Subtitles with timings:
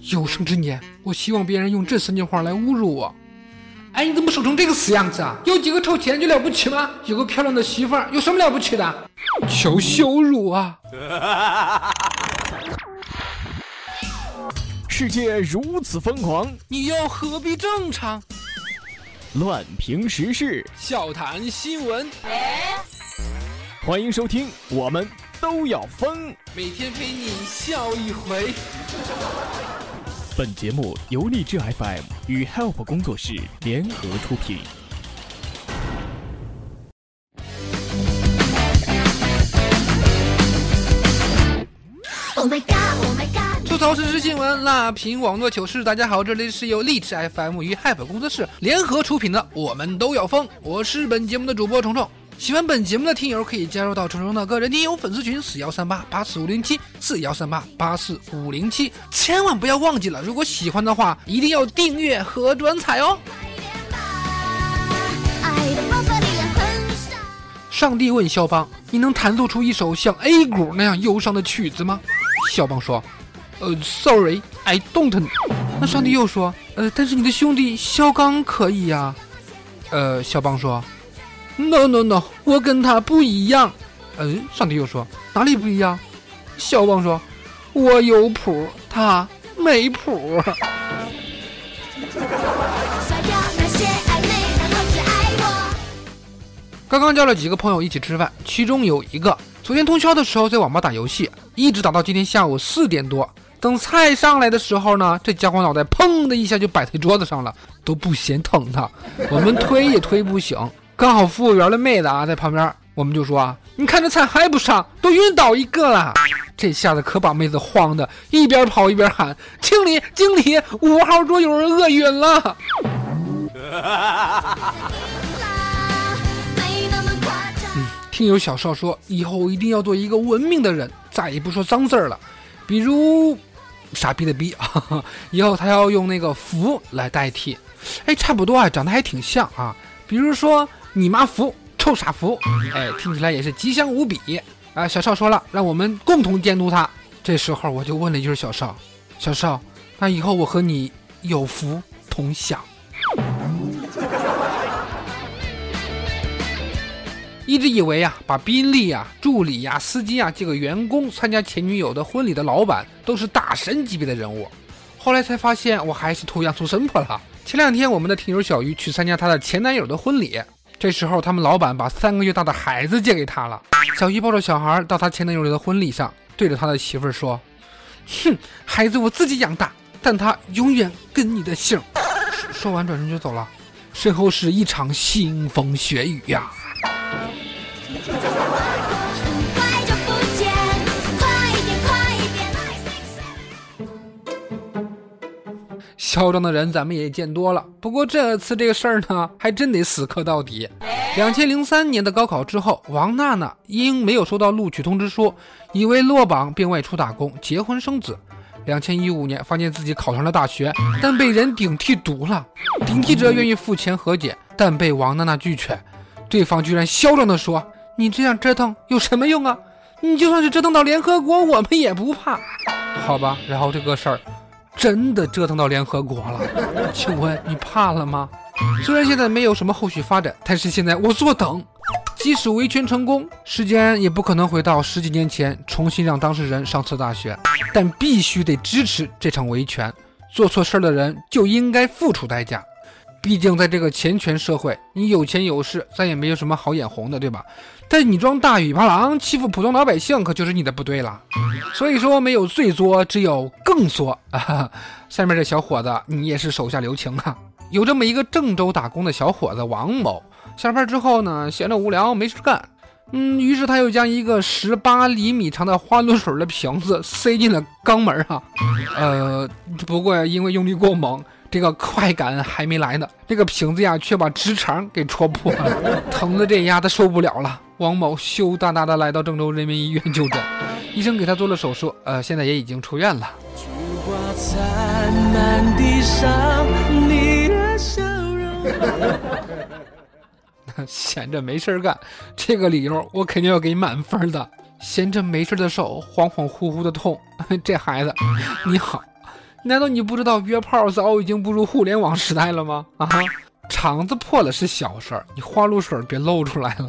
[0.00, 3.14] 有生之年，我希望别人用这三句话来侮辱我。
[3.92, 5.36] 哎，你怎么瘦成这个死样子啊？
[5.44, 6.90] 有几个臭钱就了不起吗？
[7.04, 9.10] 有个漂亮的媳妇儿有什么了不起的？
[9.48, 10.78] 求羞辱啊！
[14.88, 18.22] 世界如此疯狂，你又何必正常？
[19.34, 22.08] 乱评时事，笑谈新闻，
[23.84, 25.06] 欢迎收听，我们
[25.40, 26.34] 都要疯。
[26.54, 28.52] 每天陪你笑一回。
[30.36, 34.58] 本节目由荔枝 FM 与 Help 工作室联合出品。
[42.36, 43.68] Oh my god, oh my god！
[43.68, 45.82] 吐槽时事新闻，辣评网络糗事。
[45.82, 52.08] 大家好，这里是由荔枝 FM 与 Help 工作室联合出品的《我们都要疯》，我是本节目的主播虫虫。
[52.38, 63.18] 喜欢本节目的听友可以加入到虫虫的个人听友粉丝群四幺三八八四五零七四幺三八八四五零七，千万不要忘记了，如果喜欢的话，一定要订阅和转采哦。
[67.70, 71.98] 上帝问肖邦：“你能弹奏出一首像 A 股那样忧伤的曲子吗？”
[72.52, 73.02] 肖邦说
[73.58, 75.26] ：“呃，Sorry, I don't。”
[75.80, 79.12] 那上帝又说：“呃，但是你的兄弟肖刚可以呀。”
[79.90, 80.82] 呃，肖邦说。
[81.58, 83.70] No no no，我跟他不一样。
[84.16, 85.98] 嗯，上帝又说哪里不一样？
[86.56, 87.20] 小王说
[87.72, 90.42] ：“我有谱，他没谱。
[96.88, 103.28] ”刚刚叫了几个朋友一起吃饭，其中有一个昨天通宵的时候在网吧打游戏，一直打到今天下午四点多。
[103.60, 108.90] 等菜上来的时候呢，这家伙脑袋砰的一下就摆在桌子上了，都不嫌疼他。
[109.30, 110.58] 我们推也推不醒。
[110.98, 116.12] 刚好服务员的妹子啊在旁边，我们就说啊，你看这菜还不上，都晕倒一个了。
[116.56, 122.56] 这下子可把妹子慌的，一边跑一边喊：“经理，经理，五号桌有人饿晕了。”
[127.76, 132.18] 嗯，听友小少说，以后一定要做一个文明的人，再也不说脏字了，
[132.66, 133.38] 比如
[133.92, 137.56] 傻逼的逼啊， 以后他要用那个福来代替。
[138.06, 139.76] 哎，差不多啊，长得还挺像啊，
[140.08, 140.68] 比如说。
[140.98, 142.36] 你妈服，臭傻福，
[142.74, 144.18] 哎，听起来也是吉祥无比
[144.74, 144.88] 啊！
[144.88, 146.90] 小少说了，让我们共同监督他。
[147.22, 148.76] 这时候我就问了一句：“小少，
[149.16, 149.60] 小少，
[150.00, 150.90] 那以后我和你
[151.22, 152.60] 有福同享？”
[157.46, 164.48] 一直以为呀，把宾利呀、助理呀、司机呀这个员工参加前女友的婚礼的老板都是大神级别的人物，
[164.98, 167.20] 后来才发现我还是图样出身破了。
[167.44, 170.42] 前两天我们的听友小鱼去参加她的前男友的婚礼。
[170.78, 173.60] 这时候，他们老板把三个月大的孩子借给他了。
[173.98, 177.40] 小鱼抱着小孩到他前男友的婚礼上，对着他的媳妇儿说
[178.22, 181.80] ：“哼，孩子我自己养大，但他永远跟你的姓。”
[182.54, 183.48] 说完转身就走了，
[183.92, 186.48] 身后是一场腥风血雨呀。
[196.18, 200.68] 嚣张的人咱们也见多了，不过这次这个事儿呢，还真得死磕到底。
[201.16, 205.32] 两千零三年的高考之后，王娜娜因没有收到录取通知书，
[205.72, 208.18] 以为落榜，便外出打工、结婚生子。
[208.64, 212.44] 两千一五年，发现自己考上了大学，但被人顶替读了。
[212.84, 215.80] 顶替者愿意付钱和解，但被王娜娜拒绝。
[216.28, 217.64] 对方居然嚣张地说
[217.96, 219.56] ：“你这样折腾有什么用啊？
[220.00, 222.40] 你就算是折腾到联合国，我们也不怕。”
[223.06, 224.18] 好吧，然后这个事儿。
[224.78, 226.40] 真的折腾到联合国了，
[226.94, 228.28] 请问你怕了吗？
[228.82, 231.62] 虽然现在没有什么后续发展，但是现在我坐等。
[232.16, 237.38] 即使维权成功，时间也不可能回到十几年前重新让当事人上次大学，
[237.72, 239.92] 但必须得支持这场维权。
[240.32, 242.62] 做错事儿的人就应该付出代价。
[243.20, 247.44] 毕竟在这个钱权社会，你有钱有势，咱也没有什么好眼红的，对吧？
[247.88, 251.20] 但你装大尾巴狼欺负普通老百姓，可就是你的不对了。
[251.74, 254.70] 所以说，没有最作，只有更作啊！
[255.08, 257.36] 下面这小伙子，你也是手下留情啊！
[257.70, 260.22] 有这么一个郑州打工的小伙子王某，
[260.56, 262.62] 下班之后呢，闲着无聊没事干，
[263.12, 268.42] 嗯，于是他又将一个十八厘米长的花露水的瓶子塞进了肛门啊，
[268.96, 269.48] 呃，
[269.86, 271.24] 不过因为用力过猛。
[271.50, 277.60] 这个快感还没来呢，这个瓶子呀却把直肠给戳破了， 疼的这丫的受不了了。
[277.78, 280.42] 王某羞答答的来到郑州人民医院就诊，
[280.94, 283.30] 医生给他做了手术，呃，现在也已经出院了。
[290.86, 291.98] 闲着没事干，
[292.36, 294.48] 这个理由我肯定要给满分的。
[294.80, 297.18] 闲着没事的手恍恍惚惚的痛。
[297.64, 298.14] 这孩子，
[298.64, 299.02] 你好，
[299.64, 302.86] 难道你不知道约炮早已经步入互联网时代了吗？
[302.96, 303.20] 啊哈，
[303.68, 306.88] 肠子破了是小事儿，你花露水别露出来了。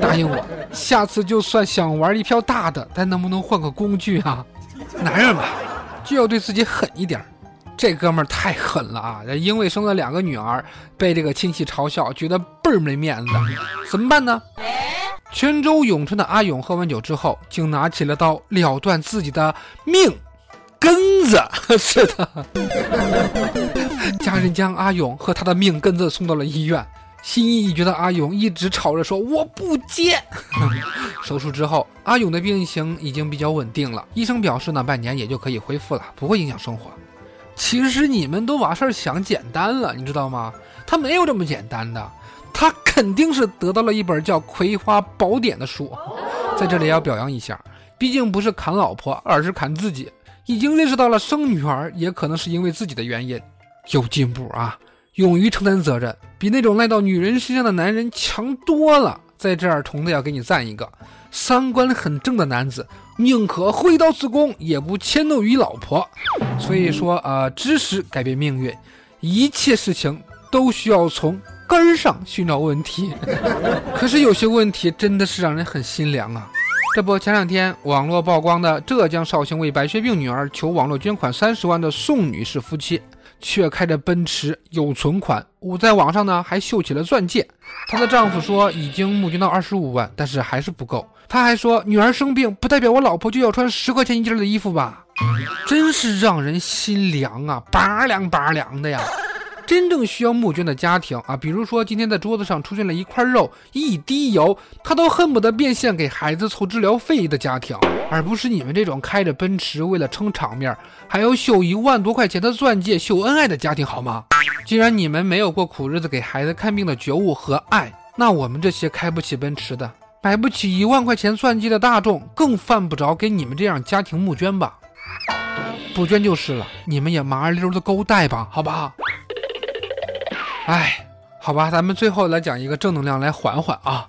[0.00, 4.44] 答应我，下次就算想玩一票大的，咱能不能换个工具啊？
[5.00, 5.44] 男人嘛，
[6.04, 7.24] 就要对自己狠一点。
[7.76, 9.22] 这哥们儿太狠了啊！
[9.38, 10.64] 因为生了两个女儿，
[10.96, 13.32] 被这个亲戚嘲笑，觉得倍儿没面子，
[13.88, 14.42] 怎么办呢？
[15.30, 19.54] 泉州永春的阿勇喝完酒之后，竟拿起了刀了断自己的
[19.84, 20.12] 命
[20.78, 21.42] 根子。
[21.78, 22.28] 是的，
[24.20, 26.86] 家人将阿勇和他的命根子送到了医院。
[27.20, 30.18] 心意已决的阿勇一直吵着说：“我不接。
[31.22, 36.90] ”手术之后，阿勇的病情已经比较稳定了，医生表示呢，半年也就可以恢复了，不会影响生活。
[37.56, 40.52] 其实你们都把事儿想简单了，你知道吗？
[40.86, 42.10] 他没有这么简单的。
[42.54, 45.92] 他肯定是得到了一本叫《葵花宝典》的书，
[46.56, 47.60] 在这里要表扬一下，
[47.98, 50.10] 毕竟不是砍老婆，而是砍自己。
[50.48, 53.38] 已经认识到了生女儿也可能是因为自己的原因，
[53.90, 54.78] 有进步啊！
[55.16, 59.20] 勇于承担责任，比那种赖到女人身上的男人强多了。
[59.36, 60.90] 在这儿，虫子要给你赞一个，
[61.30, 62.86] 三观很正的男子，
[63.18, 66.08] 宁可挥刀自宫，也不迁怒于老婆。
[66.58, 68.74] 所以说，呃，知识改变命运，
[69.20, 70.18] 一切事情
[70.50, 71.38] 都需要从。
[71.68, 73.12] 根儿上寻找问题，
[73.94, 76.50] 可是有些问题真的是让人很心凉啊！
[76.98, 83.00] 这不，前两天网络曝光的浙江绍兴为白血病女儿求网络捐款三十万的宋女士夫妻，
[83.38, 87.46] 却开着奔驰，有存款，我在网上呢还秀起了钻戒。
[87.86, 91.08] 她的丈夫说已经募捐到二十五万，但是还是不够。
[91.28, 95.04] 他还说，女儿生病不代表我老婆就要穿十块钱一件的衣服吧？
[95.68, 99.00] 真是让人心凉啊，拔凉拔凉的呀！
[99.68, 107.76] 真正需要募捐的家庭啊，比如说今天在桌子上出现了一块肉、一滴油，他都恨不得变现给孩子凑治疗费的家庭，
[108.10, 110.74] 而不是你们这种开着奔驰为了撑场面，
[111.06, 114.24] 还要秀一万多块钱的钻戒秀恩爱的家庭，好吗？
[114.64, 119.92] 既然你们没有过苦日子给孩子看病的觉悟和爱，那我们这些开不起奔驰的、
[120.22, 124.78] 买不起一万块钱钻戒的大众，更犯不着给你们这样家庭募捐吧？
[125.94, 128.94] 不捐就是了，你们也麻溜的勾带吧，好不好？
[130.68, 131.02] 哎，
[131.40, 134.06] 好吧，咱们最后来讲一个正能量，来缓缓啊。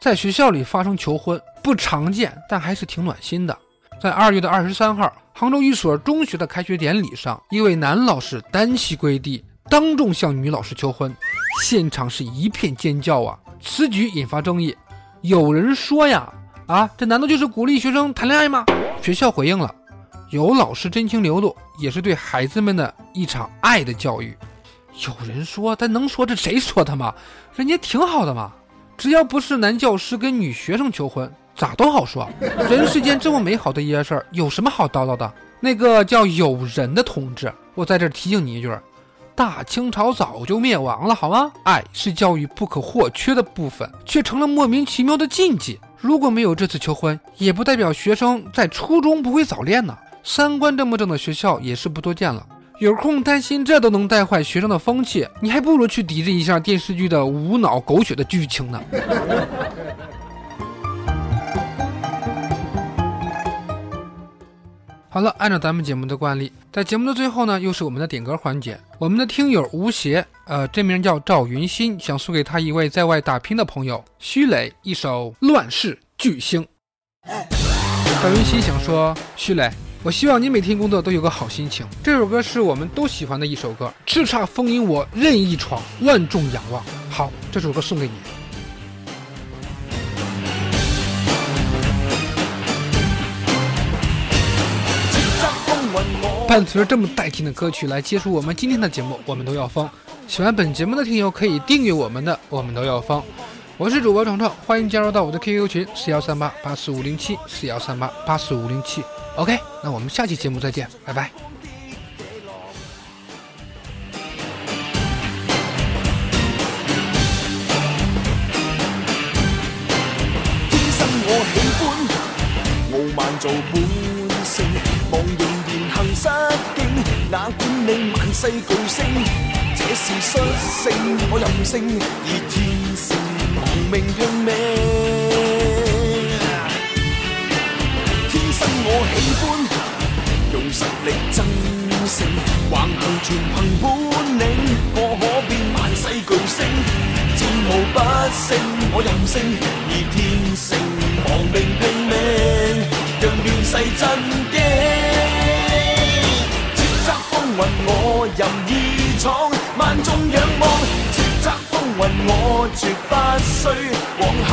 [0.00, 3.54] 在学校里发生求婚不常见，但还是挺暖心的。
[4.00, 11.14] 在二月的二十三号，杭州一所中学的开学典礼上，一位男老师单膝跪地，当众向女老师求婚，
[11.62, 13.38] 现场是一片尖叫啊！
[13.60, 14.74] 此举引发争议，
[15.20, 16.32] 有人说呀，
[16.66, 18.64] 啊，这难道就是鼓励学生谈恋爱吗？
[19.02, 19.70] 学校回应了，
[20.30, 24.34] 有老师真情流露，也是对孩子们的一场爱的教育。
[25.06, 27.14] 有人说，但能说这谁说的吗？
[27.54, 28.52] 人家挺好的嘛，
[28.96, 32.28] 只要不是男教师跟女学生求婚，咋都好说。
[32.68, 35.32] 人世间这么美好的一件事儿，有什么好叨叨的？
[35.60, 38.74] 那个叫有人的同志，我在这提醒你一句：
[39.34, 41.52] 大清朝早就灭亡了，好吗？
[41.64, 45.78] 爱是教育不可或缺的部分，却成了莫名其妙的禁忌。
[45.98, 49.96] 如果没有这次求婚，也不代表学生在初中不会早恋呢。
[50.22, 52.46] 三观这么正的学校也是不多见了。
[52.80, 58.82] 有空担心这都能带坏学生的风气，你还不如去抵制一下电视剧的无脑狗血的剧情呢。
[65.10, 68.80] 好了，按照咱们节目的惯例，在节目的最后呢，又是我们的点歌环节。
[68.98, 76.64] 我们的听友吴邪，呃，真名叫赵云新，想送给他一位在外打拼的朋友徐磊一首《乱世巨星》。
[78.22, 79.70] 赵云新想说，徐磊。
[80.02, 81.86] 我希望你每天工作都有个好心情。
[82.02, 86.82] 这首歌是我们都喜欢的一首歌，叱咤风云我任意闯，万众仰望。
[87.10, 88.12] 好，这首歌送给你。
[96.48, 99.88] 伴随着这么带劲的歌曲来结束我们今天的节目，我们都要疯。
[100.26, 103.22] 喜欢本节目的听友可以订阅我们的，我们都要疯。
[103.76, 109.02] 我是主播闯闯，欢迎加入到我的 QQ 群四幺三八八四五零七四幺三八八四五零七。
[109.40, 111.30] OK，那我们下期节目再见，拜拜。
[120.68, 121.82] 天生我喜欢
[122.92, 123.80] 傲慢做本
[124.44, 124.60] 性，
[125.10, 126.28] 望仍然行失
[126.76, 126.78] 敬，
[127.30, 128.98] 哪管你万世巨星，
[129.74, 130.36] 这是率
[130.82, 130.92] 性，
[131.30, 132.52] 我任性，以天
[132.94, 133.16] 性
[133.56, 133.58] 亡
[133.90, 134.50] 命拼命。
[138.82, 139.19] 我喜欢
[140.72, 141.44] 实力争
[142.06, 142.26] 胜，
[142.70, 143.84] 横行全凭本
[144.38, 144.42] 领，
[144.94, 146.58] 我可变万世巨星，
[147.36, 147.96] 战无不
[148.32, 148.48] 胜。
[148.92, 149.32] 我任性，
[149.88, 150.16] 而天
[150.56, 150.68] 性
[151.26, 152.12] 亡命拼命。
[153.20, 154.02] 让乱世震
[154.50, 154.56] 惊。
[156.74, 157.90] 叱咤风云我
[158.36, 158.70] 任意
[159.20, 159.22] 闯，
[159.76, 160.62] 万众仰望。
[161.12, 162.30] 叱咤风云我
[162.76, 163.12] 绝不
[163.44, 163.58] 需
[164.20, 164.50] 往后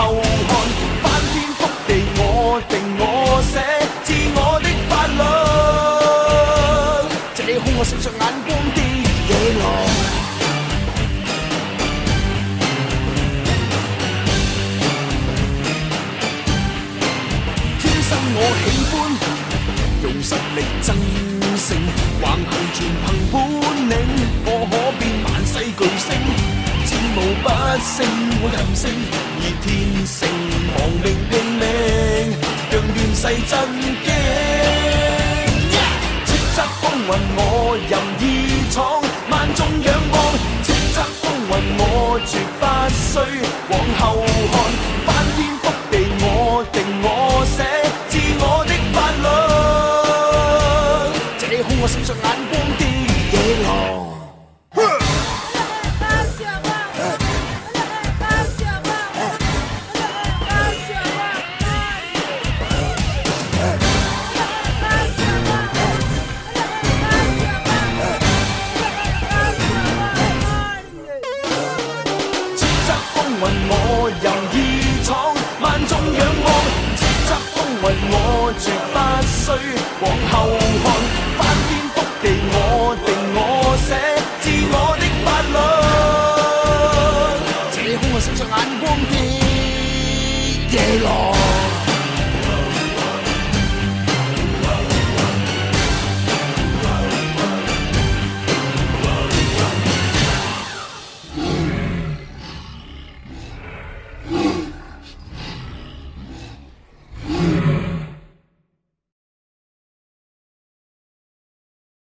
[20.81, 20.89] 真
[21.57, 21.67] 性
[22.21, 23.35] 横行全凭本
[23.89, 23.93] 领，
[24.45, 26.07] 我可变万世巨星，
[26.85, 27.45] 战无不
[27.81, 27.95] 胜，
[28.41, 28.81] 我任性
[29.39, 29.65] 而天
[30.05, 30.19] 性
[30.75, 31.63] 亡命拼命，
[32.71, 33.53] 让乱世震
[34.03, 34.07] 惊。
[36.25, 37.39] 叱咤风云我
[37.89, 38.23] 任意
[38.71, 38.75] 闯，
[39.29, 40.15] 万众仰望。
[40.63, 41.81] 叱咤风云我
[42.25, 43.09] 绝不需
[43.69, 44.01] 往后
[90.69, 91.36] 野狼。